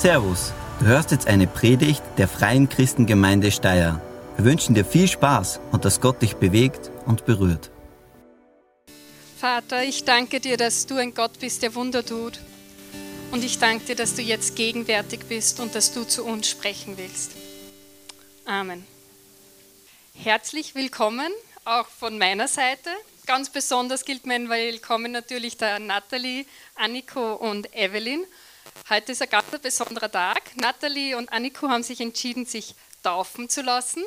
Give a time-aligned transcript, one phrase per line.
[0.00, 4.00] Servus, du hörst jetzt eine Predigt der Freien Christengemeinde Steyr.
[4.36, 7.70] Wir wünschen dir viel Spaß und dass Gott dich bewegt und berührt.
[9.38, 12.40] Vater, ich danke dir, dass du ein Gott bist, der Wunder tut.
[13.30, 16.96] Und ich danke dir, dass du jetzt gegenwärtig bist und dass du zu uns sprechen
[16.96, 17.32] willst.
[18.46, 18.86] Amen.
[20.14, 21.30] Herzlich willkommen
[21.66, 22.88] auch von meiner Seite.
[23.26, 28.24] Ganz besonders gilt mein Willkommen natürlich der Nathalie, Anniko und Evelyn.
[28.88, 30.56] Heute ist ein ganz besonderer Tag.
[30.56, 34.02] Nathalie und Anniko haben sich entschieden, sich taufen zu lassen.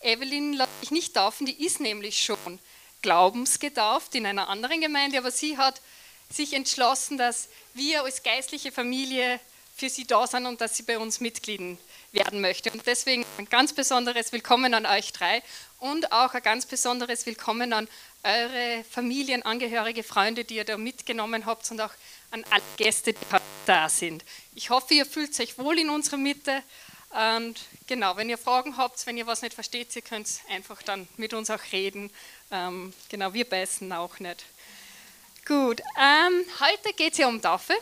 [0.00, 2.58] Evelyn lässt sich nicht taufen, die ist nämlich schon
[3.02, 5.80] glaubensgetauft in einer anderen Gemeinde, aber sie hat
[6.30, 9.40] sich entschlossen, dass wir als geistliche Familie
[9.76, 11.78] für sie da sind und dass sie bei uns Mitglied
[12.12, 12.70] werden möchte.
[12.70, 15.42] Und deswegen ein ganz besonderes Willkommen an euch drei
[15.78, 17.86] und auch ein ganz besonderes Willkommen an
[18.22, 21.92] eure Familienangehörige, Freunde, die ihr da mitgenommen habt und auch
[22.36, 23.26] an alle Gäste, die
[23.64, 24.24] da sind.
[24.54, 26.62] Ich hoffe, ihr fühlt euch wohl in unserer Mitte.
[27.10, 31.08] Und genau, wenn ihr Fragen habt, wenn ihr was nicht versteht, ihr könnt einfach dann
[31.16, 32.10] mit uns auch reden.
[32.50, 34.44] Ähm, genau, wir beißen auch nicht.
[35.46, 37.74] Gut, ähm, heute geht es ja um Taufe.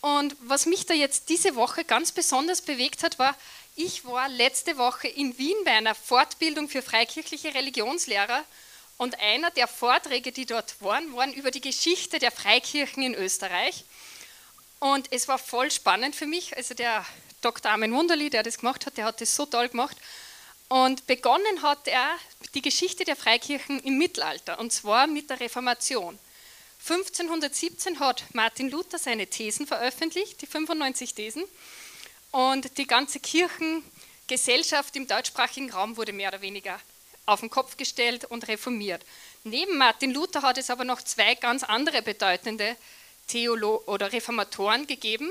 [0.00, 3.36] Und was mich da jetzt diese Woche ganz besonders bewegt hat, war,
[3.74, 8.44] ich war letzte Woche in Wien bei einer Fortbildung für freikirchliche Religionslehrer
[8.96, 13.84] und einer der Vorträge, die dort waren, waren über die Geschichte der Freikirchen in Österreich.
[14.78, 16.56] Und es war voll spannend für mich.
[16.56, 17.04] Also der
[17.40, 17.70] Dr.
[17.70, 19.96] Armin Wunderli, der das gemacht hat, der hat das so toll gemacht.
[20.68, 22.16] Und begonnen hat er
[22.54, 26.18] die Geschichte der Freikirchen im Mittelalter, und zwar mit der Reformation.
[26.80, 31.44] 1517 hat Martin Luther seine Thesen veröffentlicht, die 95 Thesen,
[32.30, 36.80] und die ganze Kirchengesellschaft im deutschsprachigen Raum wurde mehr oder weniger
[37.26, 39.04] auf den Kopf gestellt und reformiert.
[39.44, 42.76] Neben Martin Luther hat es aber noch zwei ganz andere bedeutende
[43.26, 45.30] Theolo oder Reformatoren gegeben.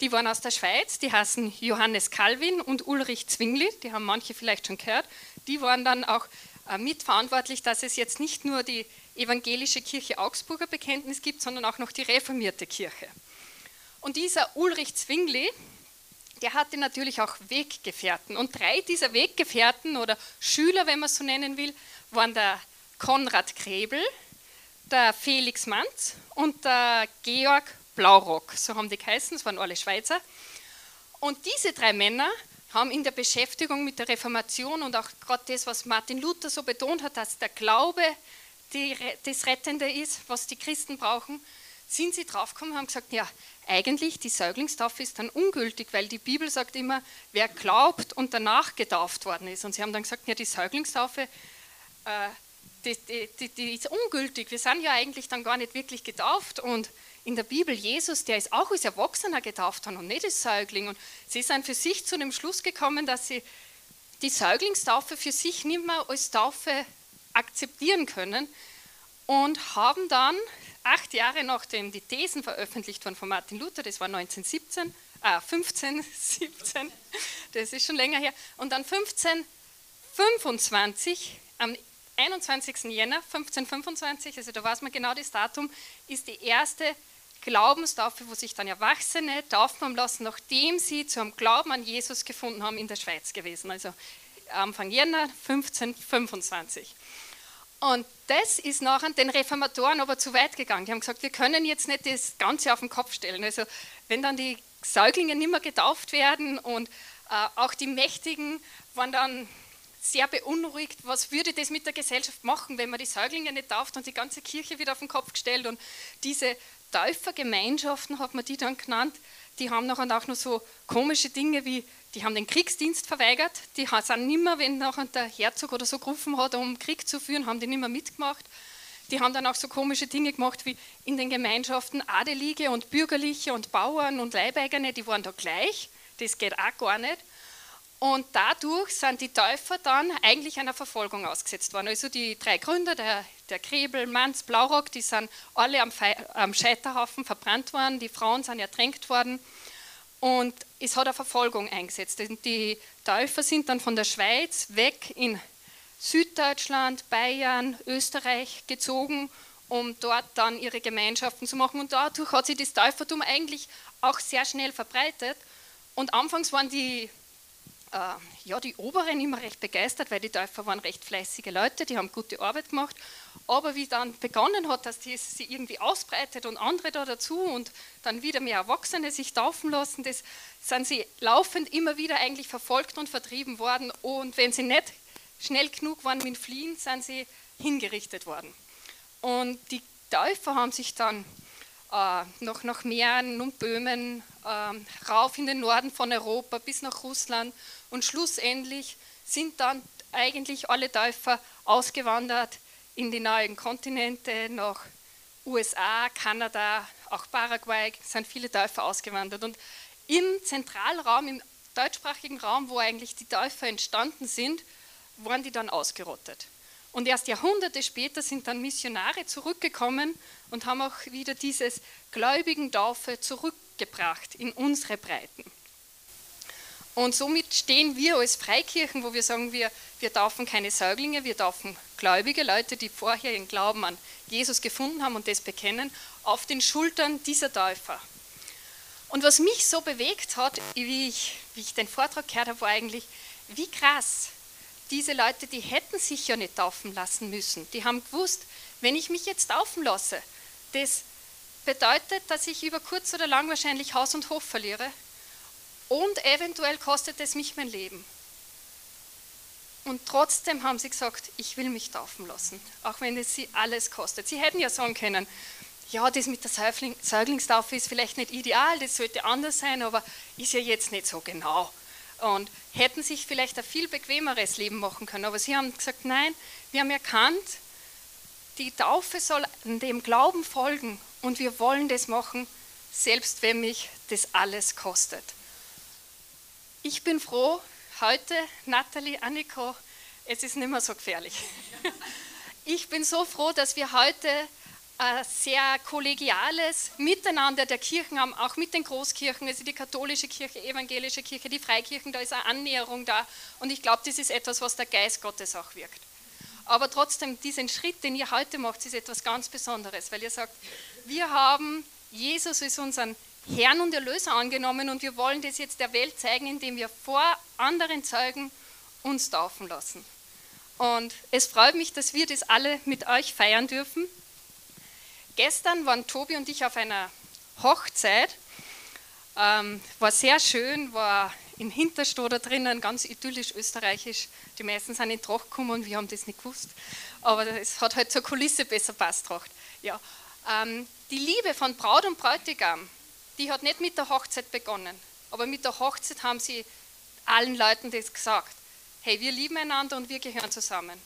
[0.00, 4.34] Die waren aus der Schweiz, die heißen Johannes Calvin und Ulrich Zwingli, die haben manche
[4.34, 5.06] vielleicht schon gehört.
[5.46, 6.26] Die waren dann auch
[6.68, 8.84] äh, mitverantwortlich, dass es jetzt nicht nur die
[9.14, 13.08] evangelische Kirche Augsburger Bekenntnis gibt, sondern auch noch die reformierte Kirche.
[14.00, 15.48] Und dieser Ulrich Zwingli,
[16.42, 18.36] der hatte natürlich auch Weggefährten.
[18.36, 21.74] Und drei dieser Weggefährten oder Schüler, wenn man es so nennen will,
[22.10, 22.60] waren der
[22.98, 24.02] Konrad Krebel,
[24.90, 27.64] der Felix Manz und der Georg
[27.94, 28.52] Blaurock.
[28.52, 30.20] So haben die geheißen, es waren alle Schweizer.
[31.20, 32.28] Und diese drei Männer
[32.72, 36.62] haben in der Beschäftigung mit der Reformation und auch gerade das, was Martin Luther so
[36.62, 38.02] betont hat, dass der Glaube
[38.72, 41.40] die, das Rettende ist, was die Christen brauchen,
[41.86, 43.28] sind sie draufgekommen und haben gesagt, ja,
[43.68, 47.02] eigentlich die Säuglingstaufe ist dann ungültig, weil die Bibel sagt immer,
[47.32, 49.64] wer glaubt und danach getauft worden ist.
[49.64, 52.28] Und sie haben dann gesagt, ja, die Säuglingstaufe, äh,
[52.84, 54.50] die, die, die, ist ungültig.
[54.50, 56.60] Wir sind ja eigentlich dann gar nicht wirklich getauft.
[56.60, 56.90] Und
[57.24, 60.88] in der Bibel, Jesus, der ist auch als Erwachsener getauft worden und nicht als Säugling.
[60.88, 63.42] Und sie sind für sich zu dem Schluss gekommen, dass sie
[64.22, 66.86] die Säuglingstaufe für sich nicht mehr als Taufe
[67.32, 68.48] akzeptieren können
[69.26, 70.36] und haben dann
[70.86, 76.02] acht Jahre nachdem die Thesen veröffentlicht wurden von Martin Luther, das war 1917, äh, 15,
[76.02, 76.90] 17,
[77.52, 81.76] das ist schon länger her, und dann 1525, am
[82.16, 82.84] 21.
[82.84, 85.70] Jänner 1525, also da weiß man genau das Datum,
[86.06, 86.94] ist die erste
[87.42, 92.62] Glaubenstaufe, wo sich dann Erwachsene taufen haben lassen, nachdem sie zum Glauben an Jesus gefunden
[92.62, 93.92] haben in der Schweiz gewesen, also
[94.52, 96.94] Anfang Jänner 1525.
[97.80, 100.86] Und das ist nachher den Reformatoren aber zu weit gegangen.
[100.86, 103.44] Die haben gesagt, wir können jetzt nicht das Ganze auf den Kopf stellen.
[103.44, 103.62] Also
[104.08, 106.88] wenn dann die Säuglinge nicht mehr getauft werden und
[107.30, 108.60] äh, auch die Mächtigen
[108.94, 109.48] waren dann
[110.00, 113.96] sehr beunruhigt, was würde das mit der Gesellschaft machen, wenn man die Säuglinge nicht tauft
[113.96, 115.66] und die ganze Kirche wieder auf den Kopf gestellt.
[115.66, 115.80] Und
[116.22, 116.56] diese
[116.92, 119.16] Täufergemeinschaften, hat man die dann genannt,
[119.58, 121.84] die haben nachher auch noch so komische Dinge wie
[122.14, 126.36] die haben den Kriegsdienst verweigert, die sind nimmer, wenn nachher der Herzog oder so gerufen
[126.38, 128.44] hat, um Krieg zu führen, haben die nicht mehr mitgemacht.
[129.10, 133.52] Die haben dann auch so komische Dinge gemacht wie in den Gemeinschaften Adelige und Bürgerliche
[133.52, 135.90] und Bauern und Leibeigene, die waren da gleich.
[136.18, 137.18] Das geht auch gar nicht.
[137.98, 141.88] Und dadurch sind die Täufer dann eigentlich einer Verfolgung ausgesetzt worden.
[141.88, 145.90] Also die drei Gründer, der, der Krebel, Manz, Blaurock, die sind alle am,
[146.34, 149.40] am Scheiterhaufen verbrannt worden, die Frauen sind ertränkt worden.
[150.20, 152.20] Und es hat eine Verfolgung eingesetzt.
[152.44, 155.40] Die Täufer sind dann von der Schweiz weg in
[155.98, 159.30] Süddeutschland, Bayern, Österreich gezogen,
[159.68, 161.80] um dort dann ihre Gemeinschaften zu machen.
[161.80, 163.68] Und dadurch hat sich das Täufertum eigentlich
[164.00, 165.36] auch sehr schnell verbreitet.
[165.94, 167.10] Und anfangs waren die
[168.44, 172.10] ja, die Oberen immer recht begeistert, weil die Täufer waren recht fleißige Leute, die haben
[172.12, 172.96] gute Arbeit gemacht.
[173.46, 177.70] Aber wie dann begonnen hat, dass die sich irgendwie ausbreitet und andere da dazu und
[178.02, 180.24] dann wieder mehr Erwachsene sich taufen lassen, das
[180.60, 183.92] sind sie laufend immer wieder eigentlich verfolgt und vertrieben worden.
[184.02, 184.92] Und wenn sie nicht
[185.38, 187.26] schnell genug waren mit Fliehen, sind sie
[187.58, 188.52] hingerichtet worden.
[189.20, 191.24] Und die Täufer haben sich dann
[191.92, 197.04] äh, noch nach Mähren und Böhmen äh, rauf in den Norden von Europa bis nach
[197.04, 197.54] Russland
[197.90, 202.58] und schlussendlich sind dann eigentlich alle Täufer ausgewandert
[202.94, 204.80] in die neuen Kontinente, nach
[205.44, 209.44] USA, Kanada, auch Paraguay, sind viele Täufer ausgewandert.
[209.44, 209.56] Und
[210.08, 211.42] im Zentralraum, im
[211.74, 214.62] deutschsprachigen Raum, wo eigentlich die Täufer entstanden sind,
[215.18, 216.46] waren die dann ausgerottet.
[216.92, 220.18] Und erst Jahrhunderte später sind dann Missionare zurückgekommen
[220.50, 225.44] und haben auch wieder dieses gläubigen Taufe zurückgebracht in unsere Breiten.
[226.96, 229.70] Und somit stehen wir als Freikirchen, wo wir sagen, wir,
[230.00, 233.98] wir taufen keine Säuglinge, wir taufen gläubige Leute, die vorher ihren Glauben an
[234.28, 238.00] Jesus gefunden haben und das bekennen, auf den Schultern dieser Täufer.
[239.10, 242.68] Und was mich so bewegt hat, wie ich, wie ich den Vortrag gehört habe, war
[242.68, 243.04] eigentlich,
[243.48, 244.28] wie krass,
[244.90, 247.70] diese Leute, die hätten sich ja nicht taufen lassen müssen.
[247.72, 248.46] Die haben gewusst,
[248.80, 250.22] wenn ich mich jetzt taufen lasse,
[250.72, 251.02] das
[251.66, 254.90] bedeutet, dass ich über kurz oder lang wahrscheinlich Haus und Hof verliere
[255.88, 258.04] und eventuell kostet es mich mein Leben.
[259.84, 263.92] Und trotzdem haben sie gesagt, ich will mich taufen lassen, auch wenn es sie alles
[263.92, 264.26] kostet.
[264.26, 265.28] Sie hätten ja sagen können,
[265.92, 270.02] ja, das mit der Säuglingstaufe ist vielleicht nicht ideal, das sollte anders sein, aber
[270.36, 271.72] ist ja jetzt nicht so genau.
[272.18, 275.26] Und hätten sich vielleicht ein viel bequemeres Leben machen können.
[275.26, 276.34] Aber sie haben gesagt, nein,
[276.72, 277.44] wir haben erkannt,
[278.58, 282.48] die Taufe soll dem Glauben folgen und wir wollen das machen,
[282.90, 285.35] selbst wenn mich das alles kostet.
[286.88, 287.60] Ich bin froh,
[288.00, 288.36] heute,
[288.66, 289.74] Nathalie, Anniko,
[290.24, 291.34] es ist nicht mehr so gefährlich.
[292.64, 294.28] Ich bin so froh, dass wir heute
[294.98, 300.62] ein sehr kollegiales Miteinander der Kirchen haben, auch mit den Großkirchen, also die katholische Kirche,
[300.62, 303.26] evangelische Kirche, die Freikirchen, da ist eine Annäherung da.
[303.58, 306.00] Und ich glaube, das ist etwas, was der Geist Gottes auch wirkt.
[306.66, 310.54] Aber trotzdem, diesen Schritt, den ihr heute macht, ist etwas ganz Besonderes, weil ihr sagt,
[311.04, 313.16] wir haben Jesus als unseren
[313.54, 317.22] Herrn und Erlöser angenommen und wir wollen das jetzt der Welt zeigen, indem wir vor
[317.56, 318.50] anderen Zeugen
[319.02, 320.04] uns taufen lassen.
[320.78, 324.06] Und es freut mich, dass wir das alle mit euch feiern dürfen.
[325.36, 327.10] Gestern waren Tobi und ich auf einer
[327.62, 328.36] Hochzeit.
[329.36, 334.28] Ähm, war sehr schön, war in Hinterstoder drinnen, ganz idyllisch österreichisch.
[334.58, 336.70] Die meisten sind in Tracht gekommen und wir haben das nicht gewusst.
[337.22, 339.26] Aber es hat halt zur Kulisse besser passt.
[339.82, 340.00] Ja.
[340.50, 342.88] Ähm, die Liebe von Braut und Bräutigam
[343.38, 344.98] die hat nicht mit der Hochzeit begonnen,
[345.30, 346.64] aber mit der Hochzeit haben sie
[347.24, 348.54] allen Leuten das gesagt.
[349.02, 351.00] Hey, wir lieben einander und wir gehören zusammen.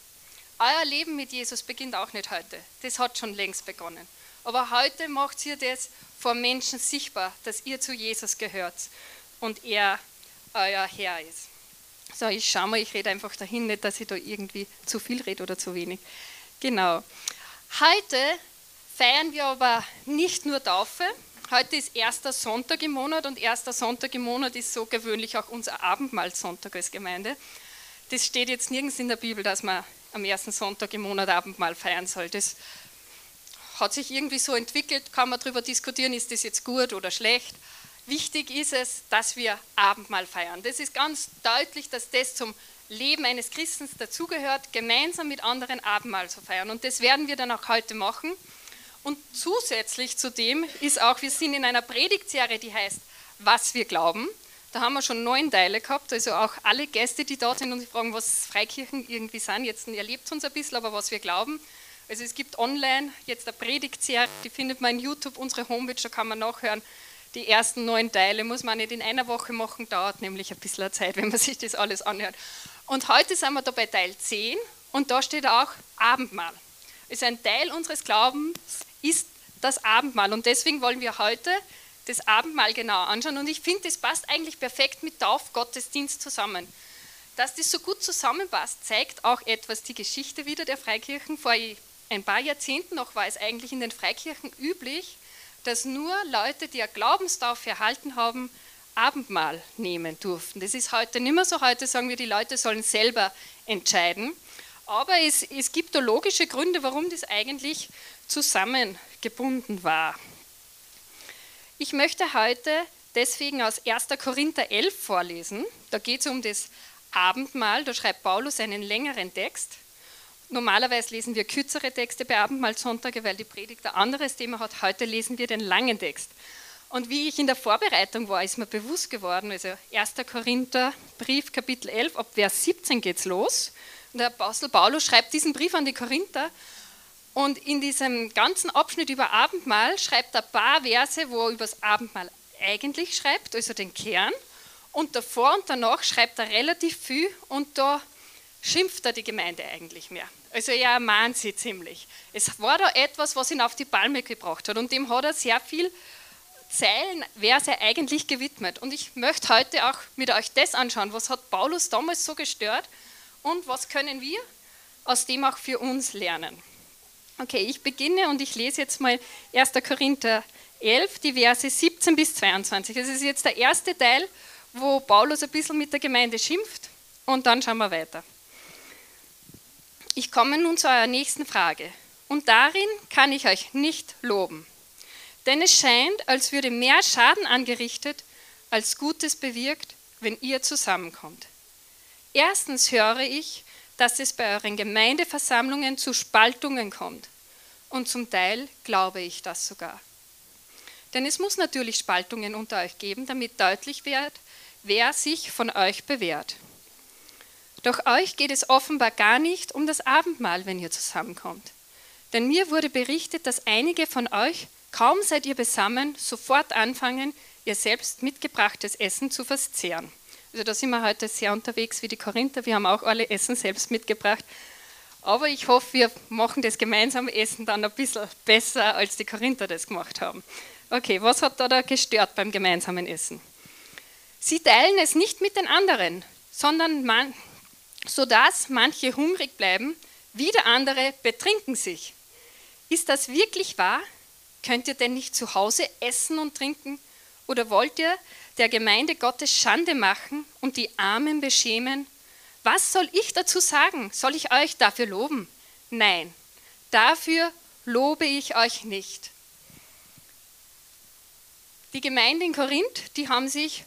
[0.58, 2.62] Euer Leben mit Jesus beginnt auch nicht heute.
[2.82, 4.06] Das hat schon längst begonnen.
[4.44, 8.74] Aber heute macht ihr das vor Menschen sichtbar, dass ihr zu Jesus gehört
[9.40, 9.98] und er
[10.54, 11.48] euer Herr ist.
[12.14, 15.22] So, ich schau mal, ich rede einfach dahin, nicht, dass ich da irgendwie zu viel
[15.22, 16.00] rede oder zu wenig.
[16.58, 17.02] Genau.
[17.78, 18.38] Heute
[18.96, 21.04] feiern wir aber nicht nur Taufe,
[21.50, 25.48] Heute ist erster Sonntag im Monat und erster Sonntag im Monat ist so gewöhnlich auch
[25.48, 27.36] unser Abendmahlsonntag als Gemeinde.
[28.10, 29.82] Das steht jetzt nirgends in der Bibel, dass man
[30.12, 32.28] am ersten Sonntag im Monat Abendmahl feiern soll.
[32.28, 32.54] Das
[33.80, 37.56] hat sich irgendwie so entwickelt, kann man darüber diskutieren, ist das jetzt gut oder schlecht.
[38.06, 40.62] Wichtig ist es, dass wir Abendmahl feiern.
[40.62, 42.54] Das ist ganz deutlich, dass das zum
[42.88, 46.70] Leben eines Christens dazugehört, gemeinsam mit anderen Abendmahl zu feiern.
[46.70, 48.36] Und das werden wir dann auch heute machen.
[49.02, 52.98] Und zusätzlich zu dem ist auch, wir sind in einer Predigtserie, die heißt
[53.38, 54.28] Was wir glauben.
[54.72, 57.80] Da haben wir schon neun Teile gehabt, also auch alle Gäste, die dort sind und
[57.80, 59.64] sich fragen, was Freikirchen irgendwie sind.
[59.64, 61.60] Jetzt erlebt uns ein bisschen, aber was wir glauben.
[62.08, 66.08] Also es gibt online jetzt eine Predigtserie, die findet man in YouTube, unsere Homepage, da
[66.08, 66.82] kann man nachhören.
[67.34, 70.92] Die ersten neun Teile muss man nicht in einer Woche machen, dauert nämlich ein bisschen
[70.92, 72.34] Zeit, wenn man sich das alles anhört.
[72.86, 74.58] Und heute sind wir da bei Teil 10
[74.92, 76.52] und da steht auch Abendmahl.
[77.08, 78.56] Ist ein Teil unseres Glaubens,
[79.02, 79.26] ist
[79.60, 80.32] das Abendmahl.
[80.32, 81.50] Und deswegen wollen wir heute
[82.06, 83.38] das Abendmahl genauer anschauen.
[83.38, 86.66] Und ich finde, das passt eigentlich perfekt mit Taufgottesdienst zusammen.
[87.36, 91.38] Dass das so gut zusammenpasst, zeigt auch etwas die Geschichte wieder der Freikirchen.
[91.38, 91.52] Vor
[92.10, 95.16] ein paar Jahrzehnten noch war es eigentlich in den Freikirchen üblich,
[95.64, 98.50] dass nur Leute, die eine Glaubenstaufe erhalten haben,
[98.94, 100.60] Abendmahl nehmen durften.
[100.60, 101.60] Das ist heute nicht mehr so.
[101.60, 103.32] Heute sagen wir, die Leute sollen selber
[103.66, 104.34] entscheiden.
[104.86, 107.88] Aber es, es gibt da logische Gründe, warum das eigentlich
[108.30, 110.14] zusammengebunden war.
[111.78, 112.70] Ich möchte heute
[113.14, 114.08] deswegen aus 1.
[114.22, 115.64] Korinther 11 vorlesen.
[115.90, 116.68] Da geht es um das
[117.10, 119.78] Abendmahl, da schreibt Paulus einen längeren Text.
[120.48, 124.82] Normalerweise lesen wir kürzere Texte bei Abendmahlsonntage, weil die Predigt ein anderes Thema hat.
[124.82, 126.30] Heute lesen wir den langen Text.
[126.88, 130.14] Und wie ich in der Vorbereitung war, ist mir bewusst geworden, also 1.
[130.30, 133.72] Korinther, Brief, Kapitel 11, ab Vers 17 geht es los.
[134.12, 136.50] Und der Apostel Paulus schreibt diesen Brief an die Korinther.
[137.44, 141.64] Und in diesem ganzen Abschnitt über Abendmahl schreibt er ein paar Verse, wo er über
[141.64, 142.30] das Abendmahl
[142.60, 144.32] eigentlich schreibt, also den Kern.
[144.92, 148.02] Und davor und danach schreibt er relativ viel und da
[148.60, 150.28] schimpft er die Gemeinde eigentlich mehr.
[150.52, 152.06] Also er mahnt sie ziemlich.
[152.34, 155.32] Es war da etwas, was ihn auf die Palme gebracht hat und dem hat er
[155.32, 155.90] sehr viel
[156.70, 158.80] Zeilen, Verse eigentlich gewidmet.
[158.80, 162.86] Und ich möchte heute auch mit euch das anschauen, was hat Paulus damals so gestört
[163.42, 164.40] und was können wir
[165.04, 166.62] aus dem auch für uns lernen.
[167.40, 169.18] Okay, ich beginne und ich lese jetzt mal
[169.54, 169.72] 1.
[169.88, 170.44] Korinther
[170.78, 172.94] 11, die Verse 17 bis 22.
[172.94, 174.28] Das ist jetzt der erste Teil,
[174.74, 176.90] wo Paulus ein bisschen mit der Gemeinde schimpft
[177.24, 178.22] und dann schauen wir weiter.
[180.14, 181.90] Ich komme nun zu eurer nächsten Frage.
[182.28, 184.66] Und darin kann ich euch nicht loben.
[185.46, 188.22] Denn es scheint, als würde mehr Schaden angerichtet,
[188.68, 191.46] als Gutes bewirkt, wenn ihr zusammenkommt.
[192.34, 193.64] Erstens höre ich,
[194.00, 197.28] dass es bei euren Gemeindeversammlungen zu Spaltungen kommt.
[197.90, 200.00] Und zum Teil glaube ich das sogar.
[201.12, 204.32] Denn es muss natürlich Spaltungen unter euch geben, damit deutlich wird,
[204.84, 206.56] wer sich von euch bewährt.
[207.82, 211.72] Doch euch geht es offenbar gar nicht um das Abendmahl, wenn ihr zusammenkommt.
[212.32, 217.34] Denn mir wurde berichtet, dass einige von euch, kaum seid ihr besammen, sofort anfangen,
[217.66, 220.10] ihr selbst mitgebrachtes Essen zu verzehren.
[220.52, 222.66] Also da sind wir heute sehr unterwegs wie die Korinther.
[222.66, 224.44] Wir haben auch alle Essen selbst mitgebracht.
[225.22, 229.68] Aber ich hoffe, wir machen das gemeinsame Essen dann ein bisschen besser, als die Korinther
[229.68, 230.42] das gemacht haben.
[230.88, 233.40] Okay, was hat da, da gestört beim gemeinsamen Essen?
[234.40, 237.32] Sie teilen es nicht mit den anderen, sondern man,
[238.06, 239.94] sodass manche hungrig bleiben,
[240.32, 242.14] wieder andere betrinken sich.
[242.88, 244.00] Ist das wirklich wahr?
[244.64, 246.98] Könnt ihr denn nicht zu Hause essen und trinken?
[247.50, 248.16] Oder wollt ihr
[248.58, 252.06] der Gemeinde Gottes Schande machen und die Armen beschämen?
[252.62, 254.12] Was soll ich dazu sagen?
[254.12, 255.48] Soll ich euch dafür loben?
[255.90, 256.32] Nein,
[256.92, 257.50] dafür
[257.86, 259.32] lobe ich euch nicht.
[261.92, 263.82] Die Gemeinde in Korinth, die haben sich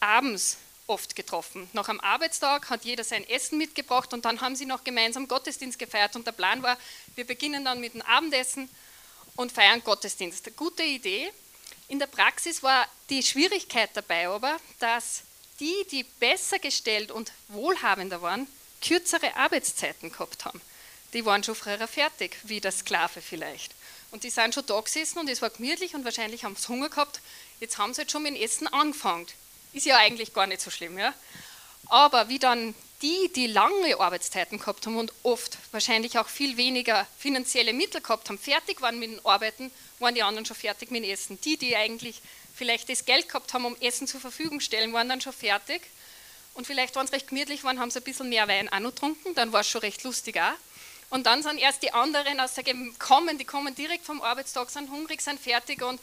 [0.00, 1.70] abends oft getroffen.
[1.72, 5.78] Nach am Arbeitstag hat jeder sein Essen mitgebracht und dann haben sie noch gemeinsam Gottesdienst
[5.78, 6.16] gefeiert.
[6.16, 6.76] Und der Plan war,
[7.14, 8.68] wir beginnen dann mit dem Abendessen
[9.36, 10.54] und feiern Gottesdienst.
[10.54, 11.32] Gute Idee.
[11.88, 15.22] In der Praxis war die Schwierigkeit dabei aber, dass
[15.58, 18.46] die, die besser gestellt und wohlhabender waren,
[18.80, 20.60] kürzere Arbeitszeiten gehabt haben.
[21.12, 23.74] Die waren schon früher fertig, wie der Sklave vielleicht.
[24.10, 26.88] Und die sind schon da gesessen und es war gemütlich und wahrscheinlich haben sie Hunger
[26.88, 27.20] gehabt.
[27.60, 29.26] Jetzt haben sie jetzt schon mit dem Essen angefangen.
[29.72, 30.98] Ist ja eigentlich gar nicht so schlimm.
[30.98, 31.14] Ja?
[31.86, 37.06] Aber wie dann die, die lange Arbeitszeiten gehabt haben und oft wahrscheinlich auch viel weniger
[37.18, 41.04] finanzielle Mittel gehabt haben, fertig waren mit dem Arbeiten, waren die anderen schon fertig mit
[41.04, 41.40] dem Essen.
[41.40, 42.20] Die, die eigentlich
[42.54, 45.82] vielleicht das Geld gehabt haben, um Essen zur Verfügung zu stellen, waren dann schon fertig.
[46.54, 48.90] Und vielleicht waren es recht gemütlich, waren, haben sie ein bisschen mehr Wein auch noch
[48.90, 50.52] getrunken, dann war es schon recht lustig auch.
[51.08, 52.64] Und dann sind erst die anderen aus der
[52.98, 56.00] kommen, die kommen direkt vom Arbeitstag, sind hungrig, sind fertig und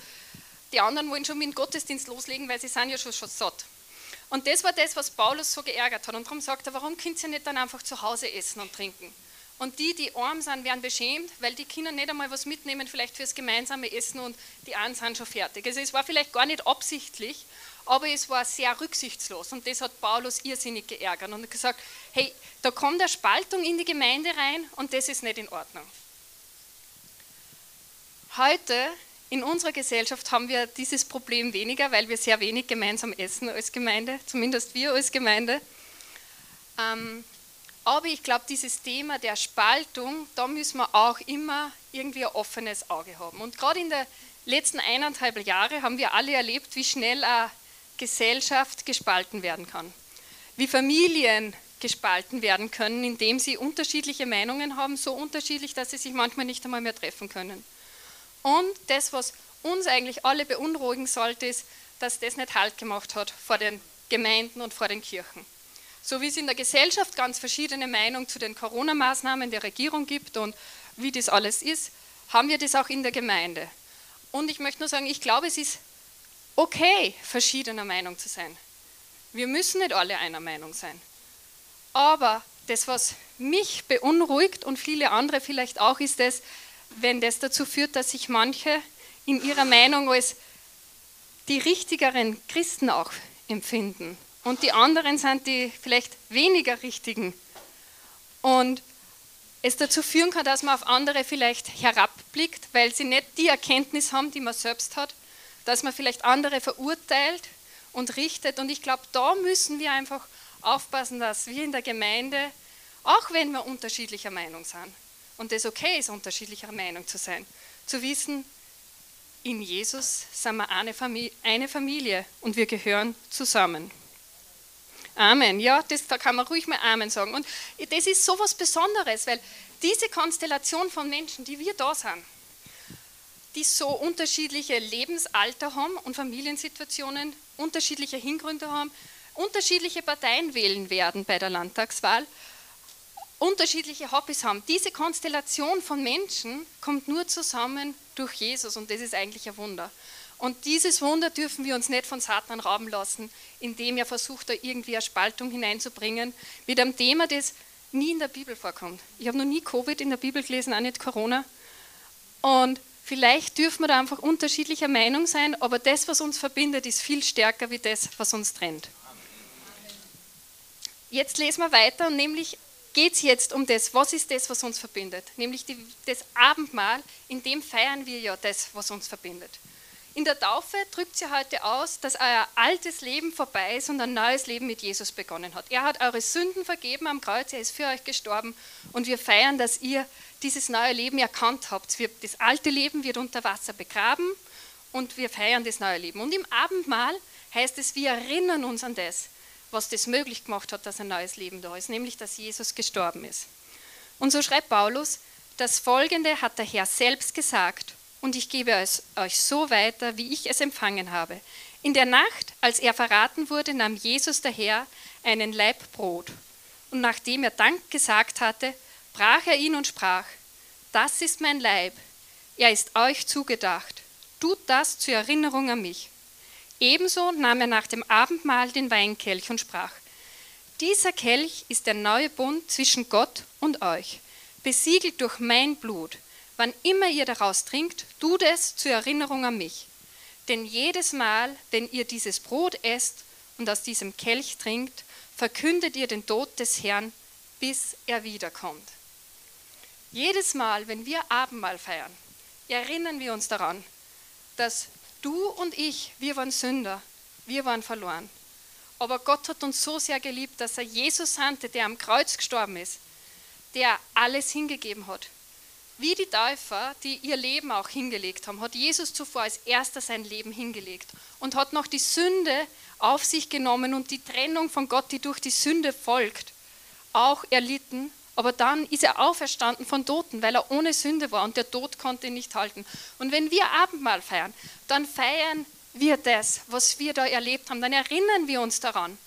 [0.73, 3.65] die anderen wollen schon mit dem Gottesdienst loslegen, weil sie sind ja schon, schon satt.
[4.29, 6.15] Und das war das, was Paulus so geärgert hat.
[6.15, 9.13] Und darum sagt er, warum könnt ihr nicht dann einfach zu Hause essen und trinken?
[9.59, 13.15] Und die, die arm sind, werden beschämt, weil die Kinder nicht einmal was mitnehmen, vielleicht
[13.15, 15.65] fürs gemeinsame Essen und die anderen sind schon fertig.
[15.65, 17.45] Also es war vielleicht gar nicht absichtlich,
[17.85, 19.53] aber es war sehr rücksichtslos.
[19.53, 21.79] Und das hat Paulus irrsinnig geärgert und gesagt,
[22.11, 22.31] hey,
[22.61, 25.85] da kommt eine Spaltung in die Gemeinde rein und das ist nicht in Ordnung.
[28.35, 28.89] Heute
[29.29, 33.71] in unserer Gesellschaft haben wir dieses Problem weniger, weil wir sehr wenig gemeinsam essen als
[33.71, 35.59] Gemeinde, zumindest wir als Gemeinde.
[36.79, 37.23] Ähm,
[37.83, 42.89] aber ich glaube, dieses Thema der Spaltung, da müssen wir auch immer irgendwie ein offenes
[42.89, 43.39] Auge haben.
[43.41, 44.05] Und gerade in den
[44.45, 47.49] letzten eineinhalb Jahren haben wir alle erlebt, wie schnell eine
[47.97, 49.93] Gesellschaft gespalten werden kann.
[50.55, 56.13] Wie Familien gespalten werden können, indem sie unterschiedliche Meinungen haben, so unterschiedlich, dass sie sich
[56.13, 57.63] manchmal nicht einmal mehr treffen können.
[58.47, 61.65] Und das, was uns eigentlich alle beunruhigen sollte, ist,
[61.99, 65.45] dass das nicht Halt gemacht hat vor den Gemeinden und vor den Kirchen.
[66.01, 70.37] So wie es in der Gesellschaft ganz verschiedene Meinungen zu den Corona-Maßnahmen der Regierung gibt
[70.37, 70.55] und
[70.95, 71.91] wie das alles ist,
[72.29, 73.69] haben wir das auch in der Gemeinde.
[74.31, 75.79] Und ich möchte nur sagen, ich glaube, es ist
[76.55, 78.55] okay, verschiedener Meinung zu sein.
[79.33, 81.01] Wir müssen nicht alle einer Meinung sein.
[81.91, 86.41] Aber das, was mich beunruhigt und viele andere vielleicht auch, ist das,
[86.97, 88.81] wenn das dazu führt, dass sich manche
[89.25, 90.35] in ihrer Meinung als
[91.47, 93.11] die richtigeren Christen auch
[93.47, 94.17] empfinden.
[94.43, 97.33] Und die anderen sind die vielleicht weniger richtigen.
[98.41, 98.81] Und
[99.61, 104.13] es dazu führen kann, dass man auf andere vielleicht herabblickt, weil sie nicht die Erkenntnis
[104.13, 105.13] haben, die man selbst hat,
[105.65, 107.43] dass man vielleicht andere verurteilt
[107.91, 108.59] und richtet.
[108.59, 110.25] Und ich glaube, da müssen wir einfach
[110.61, 112.39] aufpassen, dass wir in der Gemeinde,
[113.03, 114.93] auch wenn wir unterschiedlicher Meinung sind,
[115.37, 117.45] und es okay ist, unterschiedlicher Meinung zu sein,
[117.85, 118.45] zu wissen,
[119.43, 123.89] in Jesus sind wir eine Familie, eine Familie und wir gehören zusammen.
[125.15, 125.59] Amen.
[125.59, 127.33] Ja, das, da kann man ruhig mal Amen sagen.
[127.33, 127.45] Und
[127.89, 129.39] das ist so was Besonderes, weil
[129.81, 132.23] diese Konstellation von Menschen, die wir da sind,
[133.55, 138.91] die so unterschiedliche Lebensalter haben und Familiensituationen, unterschiedliche Hingründe haben,
[139.33, 142.25] unterschiedliche Parteien wählen werden bei der Landtagswahl,
[143.39, 144.63] unterschiedliche Hobbys haben.
[144.67, 149.91] Diese Konstellation von Menschen kommt nur zusammen durch Jesus und das ist eigentlich ein Wunder.
[150.39, 153.29] Und dieses Wunder dürfen wir uns nicht von Satan rauben lassen,
[153.59, 156.33] indem er versucht, da irgendwie eine Spaltung hineinzubringen
[156.67, 157.53] mit einem Thema, das
[157.91, 159.01] nie in der Bibel vorkommt.
[159.17, 161.43] Ich habe noch nie Covid in der Bibel gelesen, auch nicht Corona.
[162.41, 167.01] Und vielleicht dürfen wir da einfach unterschiedlicher Meinung sein, aber das, was uns verbindet, ist
[167.01, 168.89] viel stärker wie das, was uns trennt.
[171.09, 172.59] Jetzt lesen wir weiter nämlich
[172.97, 175.23] geht es jetzt um das, was ist das, was uns verbindet?
[175.37, 175.77] Nämlich die,
[176.07, 179.51] das Abendmahl, in dem feiern wir ja das, was uns verbindet.
[180.15, 184.15] In der Taufe drückt sie heute aus, dass euer altes Leben vorbei ist und ein
[184.15, 185.65] neues Leben mit Jesus begonnen hat.
[185.69, 188.55] Er hat eure Sünden vergeben am Kreuz, er ist für euch gestorben
[188.93, 190.03] und wir feiern, dass ihr
[190.41, 191.95] dieses neue Leben erkannt habt.
[192.23, 194.25] Das alte Leben wird unter Wasser begraben
[194.91, 196.19] und wir feiern das neue Leben.
[196.19, 197.13] Und im Abendmahl
[197.53, 199.29] heißt es, wir erinnern uns an das,
[199.71, 203.25] was das möglich gemacht hat, dass ein neues Leben da ist, nämlich dass Jesus gestorben
[203.25, 203.47] ist.
[204.19, 205.19] Und so schreibt Paulus,
[205.57, 210.33] das Folgende hat der Herr selbst gesagt und ich gebe es euch so weiter, wie
[210.33, 211.39] ich es empfangen habe.
[211.81, 214.87] In der Nacht, als er verraten wurde, nahm Jesus der Herr
[215.23, 216.31] einen Laib Brot.
[216.91, 218.73] Und nachdem er Dank gesagt hatte,
[219.13, 220.25] brach er ihn und sprach,
[220.91, 221.93] das ist mein Leib,
[222.55, 224.01] er ist euch zugedacht,
[224.39, 226.09] tut das zur Erinnerung an mich.
[226.79, 229.91] Ebenso nahm er nach dem Abendmahl den Weinkelch und sprach,
[230.79, 234.19] dieser Kelch ist der neue Bund zwischen Gott und euch,
[234.61, 236.17] besiegelt durch mein Blut.
[236.55, 239.87] Wann immer ihr daraus trinkt, tut es zur Erinnerung an mich.
[240.47, 243.23] Denn jedes Mal, wenn ihr dieses Brot esst
[243.57, 245.03] und aus diesem Kelch trinkt,
[245.35, 247.11] verkündet ihr den Tod des Herrn,
[247.59, 248.87] bis er wiederkommt.
[250.11, 252.11] Jedes Mal, wenn wir Abendmahl feiern,
[252.67, 253.83] erinnern wir uns daran,
[254.55, 254.87] dass
[255.27, 257.01] du und ich, wir waren Sünder,
[257.45, 258.29] wir waren verloren.
[258.97, 262.77] Aber Gott hat uns so sehr geliebt, dass er Jesus sandte, der am Kreuz gestorben
[262.77, 262.99] ist,
[263.75, 265.27] der alles hingegeben hat,
[265.97, 270.23] wie die Täufer, die ihr Leben auch hingelegt haben, hat Jesus zuvor als erster sein
[270.23, 271.09] Leben hingelegt
[271.39, 272.65] und hat noch die Sünde
[272.97, 276.53] auf sich genommen und die Trennung von Gott, die durch die Sünde folgt,
[277.11, 278.11] auch erlitten.
[278.37, 281.97] Aber dann ist er auferstanden von Toten, weil er ohne Sünde war und der Tod
[281.97, 282.85] konnte ihn nicht halten.
[283.17, 284.53] Und wenn wir Abendmahl feiern,
[284.87, 287.81] dann feiern wir das, was wir da erlebt haben.
[287.81, 289.17] Dann erinnern wir uns daran,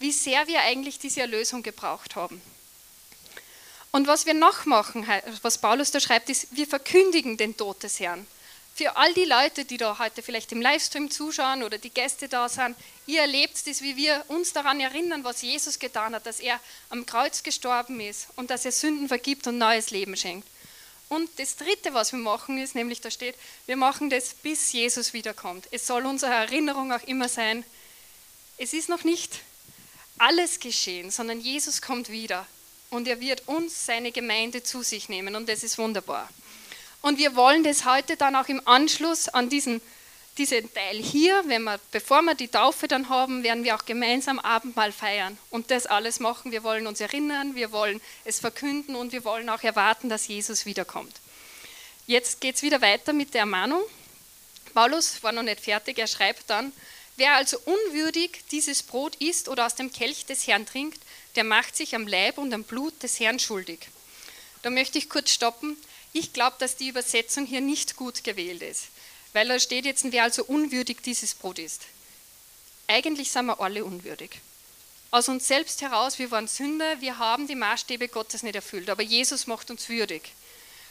[0.00, 2.42] wie sehr wir eigentlich diese Erlösung gebraucht haben.
[3.92, 5.06] Und was wir noch machen,
[5.42, 8.26] was Paulus da schreibt, ist, wir verkündigen den Tod des Herrn.
[8.74, 12.48] Für all die Leute, die da heute vielleicht im Livestream zuschauen oder die Gäste da
[12.48, 12.74] sind,
[13.10, 17.04] ihr erlebt es, wie wir uns daran erinnern, was Jesus getan hat, dass er am
[17.04, 20.46] Kreuz gestorben ist und dass er Sünden vergibt und neues Leben schenkt.
[21.08, 23.34] Und das Dritte, was wir machen, ist nämlich, da steht,
[23.66, 25.66] wir machen das, bis Jesus wiederkommt.
[25.72, 27.64] Es soll unsere Erinnerung auch immer sein,
[28.58, 29.40] es ist noch nicht
[30.18, 32.46] alles geschehen, sondern Jesus kommt wieder
[32.90, 36.28] und er wird uns, seine Gemeinde, zu sich nehmen und das ist wunderbar.
[37.02, 39.80] Und wir wollen das heute dann auch im Anschluss an diesen,
[40.40, 44.38] diesen Teil hier, wenn wir, bevor wir die Taufe dann haben, werden wir auch gemeinsam
[44.38, 46.50] Abendmahl feiern und das alles machen.
[46.50, 50.64] Wir wollen uns erinnern, wir wollen es verkünden und wir wollen auch erwarten, dass Jesus
[50.64, 51.14] wiederkommt.
[52.06, 53.82] Jetzt geht es wieder weiter mit der Ermahnung.
[54.72, 56.72] Paulus war noch nicht fertig, er schreibt dann,
[57.16, 61.02] wer also unwürdig dieses Brot isst oder aus dem Kelch des Herrn trinkt,
[61.36, 63.88] der macht sich am Leib und am Blut des Herrn schuldig.
[64.62, 65.76] Da möchte ich kurz stoppen.
[66.14, 68.86] Ich glaube, dass die Übersetzung hier nicht gut gewählt ist,
[69.32, 71.82] weil da steht jetzt, wer also unwürdig dieses Brot ist.
[72.86, 74.40] Eigentlich sind wir alle unwürdig.
[75.10, 79.02] Aus uns selbst heraus, wir waren Sünder, wir haben die Maßstäbe Gottes nicht erfüllt, aber
[79.02, 80.32] Jesus macht uns würdig.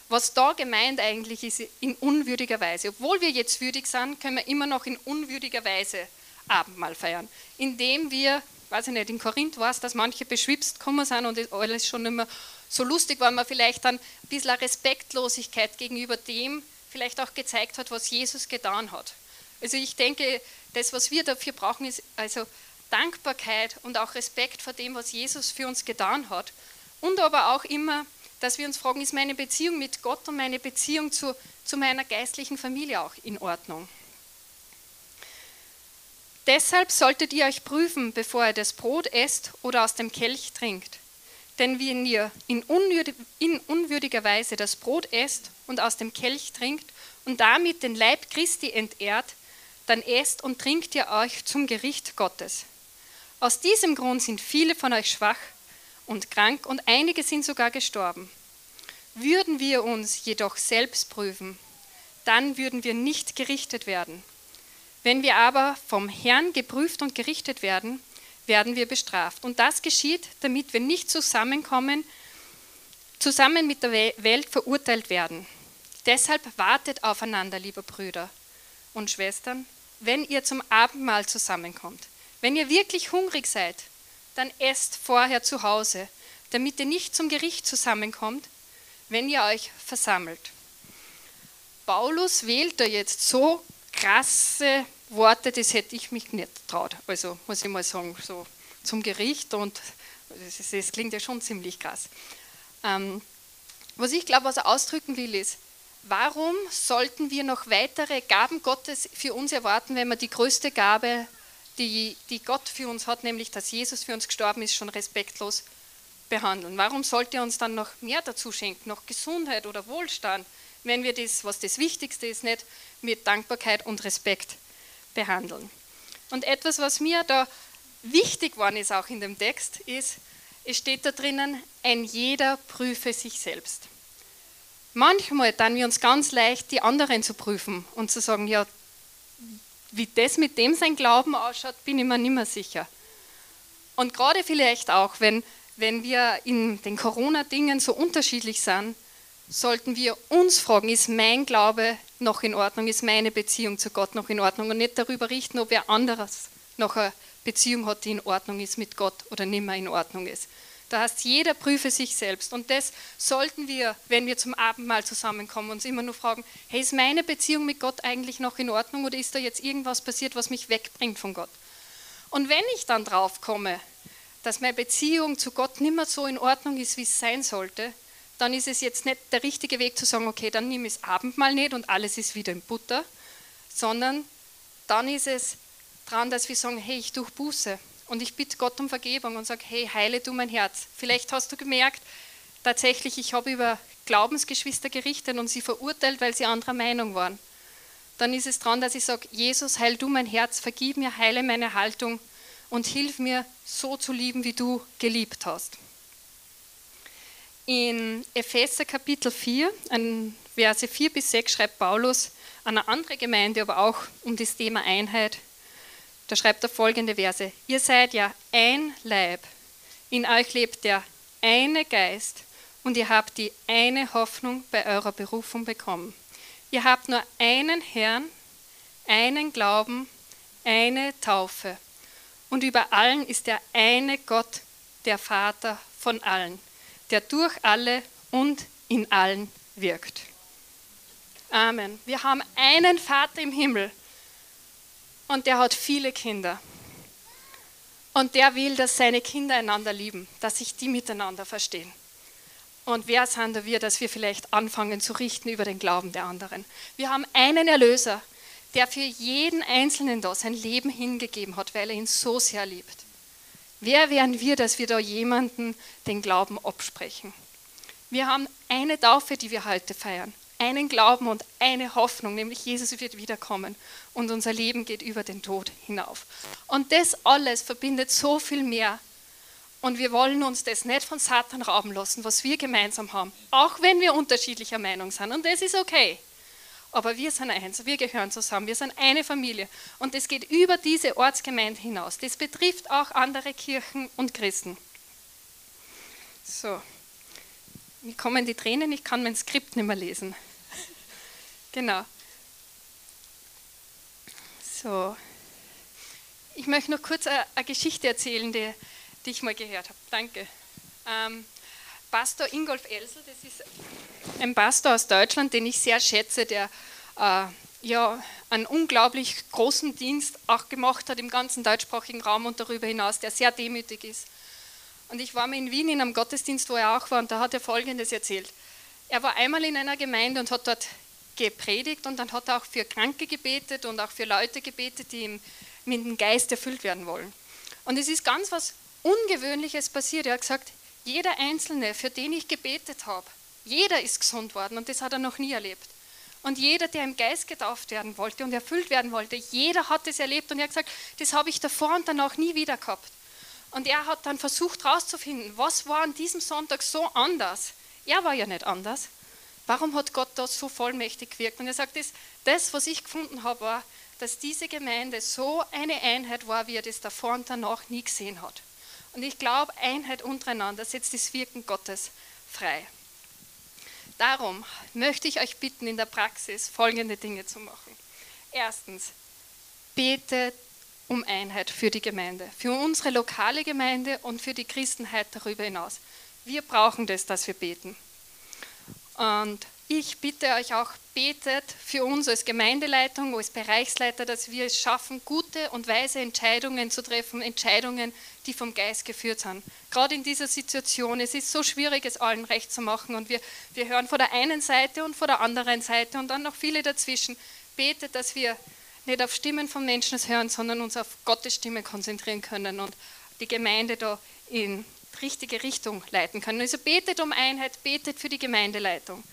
[0.09, 2.89] Was da gemeint eigentlich ist, in unwürdiger Weise.
[2.89, 6.07] Obwohl wir jetzt würdig sind, können wir immer noch in unwürdiger Weise
[6.47, 11.05] Abendmahl feiern, indem wir weiß ich nicht, in Korinth war es, dass manche beschwipst gekommen
[11.05, 12.27] sind und alles schon immer
[12.69, 17.91] so lustig war, man vielleicht dann ein bisschen Respektlosigkeit gegenüber dem vielleicht auch gezeigt hat,
[17.91, 19.13] was Jesus getan hat.
[19.61, 20.41] Also ich denke,
[20.73, 22.45] das, was wir dafür brauchen, ist also
[22.89, 26.53] Dankbarkeit und auch Respekt vor dem, was Jesus für uns getan hat.
[27.01, 28.05] Und aber auch immer,
[28.39, 32.03] dass wir uns fragen, ist meine Beziehung mit Gott und meine Beziehung zu, zu meiner
[32.03, 33.87] geistlichen Familie auch in Ordnung?
[36.47, 40.97] Deshalb solltet ihr euch prüfen, bevor ihr das Brot esst oder aus dem Kelch trinkt.
[41.59, 46.91] Denn wenn ihr in, unwürdiger Weise das Brot esst und aus dem Kelch trinkt
[47.25, 49.35] und damit den Leib Christi entehrt,
[49.85, 52.63] dann esst und trinkt ihr euch zum Gericht Gottes.
[53.41, 55.37] Aus diesem Grund sind viele von euch schwach
[56.05, 58.29] und krank und einige sind sogar gestorben.
[59.15, 61.59] Würden wir uns jedoch selbst prüfen,
[62.23, 64.23] dann würden wir nicht gerichtet werden.
[65.03, 68.01] Wenn wir aber vom Herrn geprüft und gerichtet werden,
[68.49, 69.45] werden wir bestraft.
[69.45, 72.03] Und das geschieht, damit wir nicht zusammenkommen,
[73.19, 75.45] zusammen mit der Welt verurteilt werden.
[76.05, 78.29] Deshalb wartet aufeinander, liebe Brüder
[78.93, 79.65] und Schwestern,
[80.01, 82.07] wenn ihr zum Abendmahl zusammenkommt.
[82.41, 83.75] Wenn ihr wirklich hungrig seid,
[84.35, 86.07] dann esst vorher zu Hause,
[86.51, 88.47] damit ihr nicht zum Gericht zusammenkommt,
[89.09, 90.51] wenn ihr euch versammelt.
[91.85, 96.95] Paulus wählt da jetzt so krasse Worte, das hätte ich mich nicht traut.
[97.07, 98.45] Also muss ich mal sagen, so
[98.83, 99.79] zum Gericht und
[100.29, 102.09] das, das klingt ja schon ziemlich krass.
[102.83, 103.21] Ähm,
[103.95, 105.57] was ich glaube, was er ausdrücken will, ist,
[106.03, 111.27] warum sollten wir noch weitere Gaben Gottes für uns erwarten, wenn wir die größte Gabe,
[111.77, 115.63] die, die Gott für uns hat, nämlich dass Jesus für uns gestorben ist, schon respektlos
[116.29, 116.77] behandeln?
[116.77, 120.45] Warum sollte er uns dann noch mehr dazu schenken, noch Gesundheit oder Wohlstand,
[120.83, 122.65] wenn wir das, was das Wichtigste ist, nicht
[123.01, 124.55] mit Dankbarkeit und Respekt
[125.19, 125.69] behandeln.
[126.31, 127.47] Und etwas, was mir da
[128.03, 130.17] wichtig geworden ist, auch in dem Text, ist,
[130.63, 133.83] es steht da drinnen, ein jeder prüfe sich selbst.
[134.93, 138.65] Manchmal dann wir uns ganz leicht, die anderen zu prüfen und zu sagen, ja,
[139.91, 142.87] wie das mit dem sein Glauben ausschaut, bin ich mir nicht mehr sicher.
[143.95, 145.43] Und gerade vielleicht auch, wenn,
[145.75, 148.95] wenn wir in den Corona-Dingen so unterschiedlich sind,
[149.49, 154.15] sollten wir uns fragen, ist mein Glaube noch in Ordnung, ist meine Beziehung zu Gott
[154.15, 158.11] noch in Ordnung und nicht darüber richten, ob wer anderes noch eine Beziehung hat, die
[158.11, 160.47] in Ordnung ist mit Gott oder nicht mehr in Ordnung ist.
[160.89, 162.51] Da heißt, jeder prüfe sich selbst.
[162.51, 166.93] Und das sollten wir, wenn wir zum Abendmahl zusammenkommen, uns immer nur fragen, hey, ist
[166.93, 170.49] meine Beziehung mit Gott eigentlich noch in Ordnung oder ist da jetzt irgendwas passiert, was
[170.49, 171.49] mich wegbringt von Gott?
[172.31, 173.79] Und wenn ich dann drauf komme,
[174.41, 177.93] dass meine Beziehung zu Gott nicht mehr so in Ordnung ist, wie es sein sollte,
[178.39, 181.53] dann ist es jetzt nicht der richtige Weg zu sagen, okay, dann ich das Abendmahl
[181.53, 183.03] nicht und alles ist wieder in Butter,
[183.73, 184.23] sondern
[184.87, 185.57] dann ist es
[186.07, 189.45] dran, dass wir sagen, hey, ich tue Buße und ich bitte Gott um Vergebung und
[189.45, 190.87] sage, hey, heile du mein Herz.
[190.95, 192.01] Vielleicht hast du gemerkt,
[192.63, 197.37] tatsächlich, ich habe über Glaubensgeschwister gerichtet und sie verurteilt, weil sie anderer Meinung waren.
[198.17, 201.43] Dann ist es dran, dass ich sage, Jesus, heil du mein Herz, vergib mir, heile
[201.43, 202.19] meine Haltung
[202.69, 205.77] und hilf mir, so zu lieben, wie du geliebt hast.
[207.69, 212.31] In Epheser Kapitel 4, an Verse 4 bis 6 schreibt Paulus
[212.63, 215.37] an eine andere Gemeinde, aber auch um das Thema Einheit.
[216.25, 217.51] Da schreibt er folgende Verse.
[217.67, 219.41] Ihr seid ja ein Leib.
[220.09, 221.03] In euch lebt der
[221.43, 222.43] eine Geist
[222.83, 226.15] und ihr habt die eine Hoffnung bei eurer Berufung bekommen.
[226.71, 228.25] Ihr habt nur einen Herrn,
[229.07, 230.09] einen Glauben,
[230.63, 231.77] eine Taufe.
[232.49, 234.61] Und über allen ist der eine Gott,
[235.05, 236.59] der Vater von allen
[237.09, 240.21] der durch alle und in allen wirkt.
[241.51, 241.99] Amen.
[242.05, 243.91] Wir haben einen Vater im Himmel
[245.27, 246.59] und der hat viele Kinder.
[248.13, 251.91] Und der will, dass seine Kinder einander lieben, dass sich die miteinander verstehen.
[252.85, 256.65] Und wer sind wir, dass wir vielleicht anfangen zu richten über den Glauben der anderen?
[256.97, 258.21] Wir haben einen Erlöser,
[258.73, 262.98] der für jeden Einzelnen da sein Leben hingegeben hat, weil er ihn so sehr liebt.
[263.81, 267.33] Wer wären wir, dass wir da jemanden den Glauben absprechen?
[268.09, 270.33] Wir haben eine Taufe, die wir heute feiern.
[270.57, 273.75] Einen Glauben und eine Hoffnung, nämlich Jesus wird wiederkommen
[274.13, 276.25] und unser Leben geht über den Tod hinauf.
[276.67, 278.99] Und das alles verbindet so viel mehr.
[279.79, 283.81] Und wir wollen uns das nicht von Satan rauben lassen, was wir gemeinsam haben, auch
[283.81, 285.31] wenn wir unterschiedlicher Meinung sind.
[285.31, 286.19] Und das ist okay.
[286.91, 289.67] Aber wir sind eins, wir gehören zusammen, wir sind eine Familie.
[289.99, 292.17] Und das geht über diese Ortsgemeinde hinaus.
[292.17, 294.75] Das betrifft auch andere Kirchen und Christen.
[296.43, 296.81] So,
[298.01, 300.35] mir kommen die Tränen, ich kann mein Skript nicht mehr lesen.
[301.71, 302.03] genau.
[304.81, 305.15] So,
[306.55, 308.73] ich möchte noch kurz eine, eine Geschichte erzählen, die,
[309.25, 309.99] die, ich mal gehört habe.
[310.09, 310.47] Danke.
[311.05, 311.45] Ähm,
[312.09, 313.63] Pastor Ingolf Elsel, das ist
[314.39, 316.69] ein Pastor aus Deutschland, den ich sehr schätze, der
[317.17, 317.45] äh,
[317.81, 323.19] ja einen unglaublich großen Dienst auch gemacht hat im ganzen deutschsprachigen Raum und darüber hinaus,
[323.19, 324.27] der sehr demütig ist.
[325.09, 327.39] Und ich war mal in Wien in einem Gottesdienst, wo er auch war, und da
[327.39, 328.51] hat er Folgendes erzählt.
[329.07, 330.87] Er war einmal in einer Gemeinde und hat dort
[331.35, 335.39] gepredigt und dann hat er auch für Kranke gebetet und auch für Leute gebetet, die
[335.85, 337.33] mit dem Geist erfüllt werden wollen.
[337.85, 340.27] Und es ist ganz was Ungewöhnliches passiert.
[340.27, 340.71] Er hat gesagt,
[341.05, 343.25] jeder Einzelne, für den ich gebetet habe,
[343.69, 345.87] jeder ist gesund worden und das hat er noch nie erlebt.
[346.41, 350.19] Und jeder, der im Geist getauft werden wollte und erfüllt werden wollte, jeder hat es
[350.19, 353.11] erlebt und er hat gesagt, das habe ich davor und danach nie wieder gehabt.
[353.71, 357.73] Und er hat dann versucht herauszufinden, was war an diesem Sonntag so anders.
[358.05, 359.09] Er war ja nicht anders.
[359.67, 361.59] Warum hat Gott da so vollmächtig gewirkt?
[361.59, 362.13] Und er sagt, das,
[362.45, 363.83] das was ich gefunden habe, war,
[364.17, 368.41] dass diese Gemeinde so eine Einheit war, wie er das davor und danach nie gesehen
[368.41, 368.63] hat.
[369.13, 372.11] Und ich glaube, Einheit untereinander setzt das Wirken Gottes
[372.51, 372.87] frei.
[374.19, 377.95] Darum möchte ich euch bitten, in der Praxis folgende Dinge zu machen.
[378.51, 379.13] Erstens,
[379.95, 380.53] betet
[381.07, 385.99] um Einheit für die Gemeinde, für unsere lokale Gemeinde und für die Christenheit darüber hinaus.
[386.43, 387.95] Wir brauchen das, dass wir beten.
[389.15, 394.79] Und ich bitte euch auch, betet für uns als Gemeindeleitung, als Bereichsleiter, dass wir es
[394.79, 398.13] schaffen, gute und weise Entscheidungen zu treffen, Entscheidungen,
[398.45, 399.63] die vom Geist geführt sind.
[399.89, 403.41] Gerade in dieser Situation, es ist so schwierig, es allen recht zu machen und wir,
[403.73, 406.83] wir hören von der einen Seite und von der anderen Seite und dann noch viele
[406.83, 407.35] dazwischen.
[407.75, 408.55] Betet, dass wir
[409.07, 412.95] nicht auf Stimmen von Menschen hören, sondern uns auf Gottes Stimme konzentrieren können und
[413.39, 414.85] die Gemeinde da in
[415.23, 416.61] richtige Richtung leiten können.
[416.61, 419.23] Also betet um Einheit, betet für die Gemeindeleitung.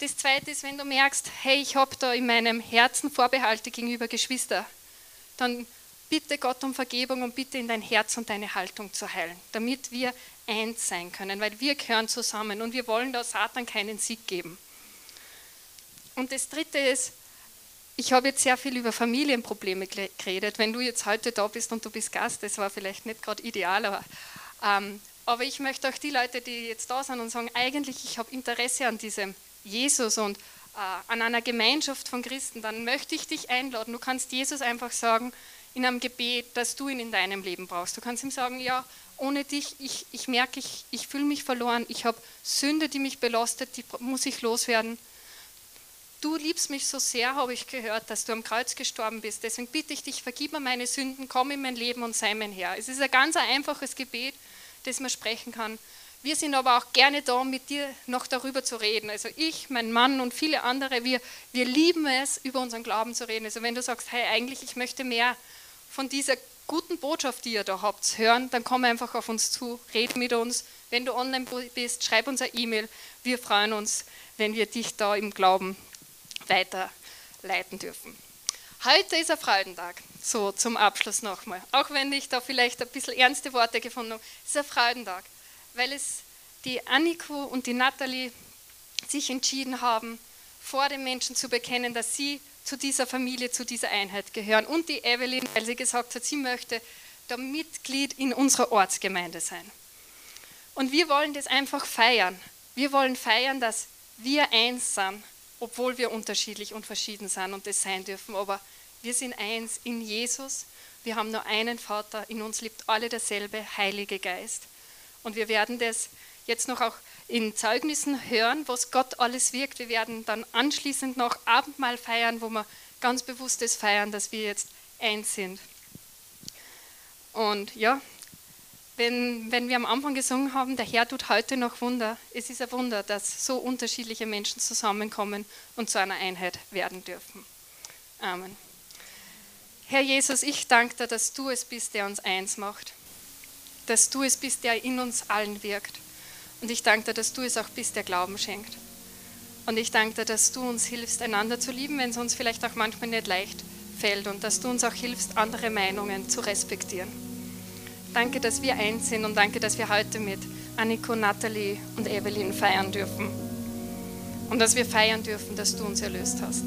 [0.00, 4.08] Das Zweite ist, wenn du merkst, hey, ich habe da in meinem Herzen Vorbehalte gegenüber
[4.08, 4.64] Geschwister,
[5.36, 5.66] dann
[6.08, 9.90] bitte Gott um Vergebung und bitte in dein Herz und deine Haltung zu heilen, damit
[9.90, 10.14] wir
[10.46, 14.56] eins sein können, weil wir gehören zusammen und wir wollen da Satan keinen Sieg geben.
[16.14, 17.12] Und das Dritte ist,
[17.96, 20.58] ich habe jetzt sehr viel über Familienprobleme geredet.
[20.58, 23.42] Wenn du jetzt heute da bist und du bist Gast, das war vielleicht nicht gerade
[23.42, 24.02] ideal, aber,
[24.64, 28.16] ähm, aber ich möchte auch die Leute, die jetzt da sind und sagen, eigentlich ich
[28.16, 29.34] habe Interesse an diesem
[29.64, 33.92] Jesus und äh, an einer Gemeinschaft von Christen, dann möchte ich dich einladen.
[33.92, 35.32] Du kannst Jesus einfach sagen
[35.74, 37.96] in einem Gebet, dass du ihn in deinem Leben brauchst.
[37.96, 38.84] Du kannst ihm sagen, ja,
[39.16, 43.18] ohne dich, ich, ich merke, ich, ich fühle mich verloren, ich habe Sünde, die mich
[43.18, 44.98] belastet, die muss ich loswerden.
[46.20, 49.42] Du liebst mich so sehr, habe ich gehört, dass du am Kreuz gestorben bist.
[49.42, 52.52] Deswegen bitte ich dich, vergib mir meine Sünden, komm in mein Leben und sei mein
[52.52, 52.76] Herr.
[52.76, 54.34] Es ist ein ganz einfaches Gebet,
[54.84, 55.78] das man sprechen kann.
[56.22, 59.08] Wir sind aber auch gerne da, mit dir noch darüber zu reden.
[59.08, 61.18] Also ich, mein Mann und viele andere, wir,
[61.52, 63.46] wir lieben es, über unseren Glauben zu reden.
[63.46, 65.34] Also wenn du sagst, hey, eigentlich, ich möchte mehr
[65.90, 69.80] von dieser guten Botschaft, die ihr da habt, hören, dann komm einfach auf uns zu,
[69.94, 70.64] red mit uns.
[70.90, 72.88] Wenn du online bist, schreib uns eine E-Mail.
[73.22, 74.04] Wir freuen uns,
[74.36, 75.74] wenn wir dich da im Glauben
[76.48, 78.14] weiterleiten dürfen.
[78.84, 81.62] Heute ist ein Freudentag, so zum Abschluss nochmal.
[81.72, 85.24] Auch wenn ich da vielleicht ein bisschen ernste Worte gefunden habe, ist ein Freudentag
[85.74, 86.20] weil es
[86.64, 88.32] die Anniko und die Natalie
[89.08, 90.18] sich entschieden haben,
[90.60, 94.66] vor den Menschen zu bekennen, dass sie zu dieser Familie, zu dieser Einheit gehören.
[94.66, 96.80] Und die Evelyn, weil sie gesagt hat, sie möchte
[97.28, 99.68] da Mitglied in unserer Ortsgemeinde sein.
[100.74, 102.38] Und wir wollen das einfach feiern.
[102.74, 103.86] Wir wollen feiern, dass
[104.18, 105.22] wir eins sind,
[105.58, 108.36] obwohl wir unterschiedlich und verschieden sind und das sein dürfen.
[108.36, 108.60] Aber
[109.02, 110.66] wir sind eins in Jesus.
[111.04, 112.28] Wir haben nur einen Vater.
[112.28, 114.64] In uns lebt alle derselbe Heilige Geist.
[115.22, 116.08] Und wir werden das
[116.46, 116.94] jetzt noch auch
[117.28, 119.78] in Zeugnissen hören, was Gott alles wirkt.
[119.78, 122.66] Wir werden dann anschließend noch Abendmahl feiern, wo wir
[123.00, 125.60] ganz bewusst das feiern, dass wir jetzt eins sind.
[127.32, 128.00] Und ja,
[128.96, 132.60] wenn, wenn wir am Anfang gesungen haben, der Herr tut heute noch Wunder, es ist
[132.60, 137.46] ein Wunder, dass so unterschiedliche Menschen zusammenkommen und zu einer Einheit werden dürfen.
[138.18, 138.56] Amen.
[139.86, 142.92] Herr Jesus, ich danke dir, dass du es bist, der uns eins macht
[143.90, 145.98] dass du es bist, der in uns allen wirkt.
[146.62, 148.76] Und ich danke dir, dass du es auch bist, der Glauben schenkt.
[149.66, 152.64] Und ich danke dir, dass du uns hilfst, einander zu lieben, wenn es uns vielleicht
[152.64, 153.64] auch manchmal nicht leicht
[153.98, 157.08] fällt und dass du uns auch hilfst, andere Meinungen zu respektieren.
[158.14, 160.38] Danke, dass wir eins sind und danke, dass wir heute mit
[160.76, 163.28] Anniko, Nathalie und Evelyn feiern dürfen.
[164.50, 166.64] Und dass wir feiern dürfen, dass du uns erlöst hast.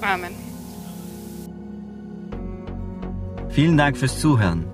[0.00, 0.34] Amen.
[3.50, 4.73] Vielen Dank fürs Zuhören.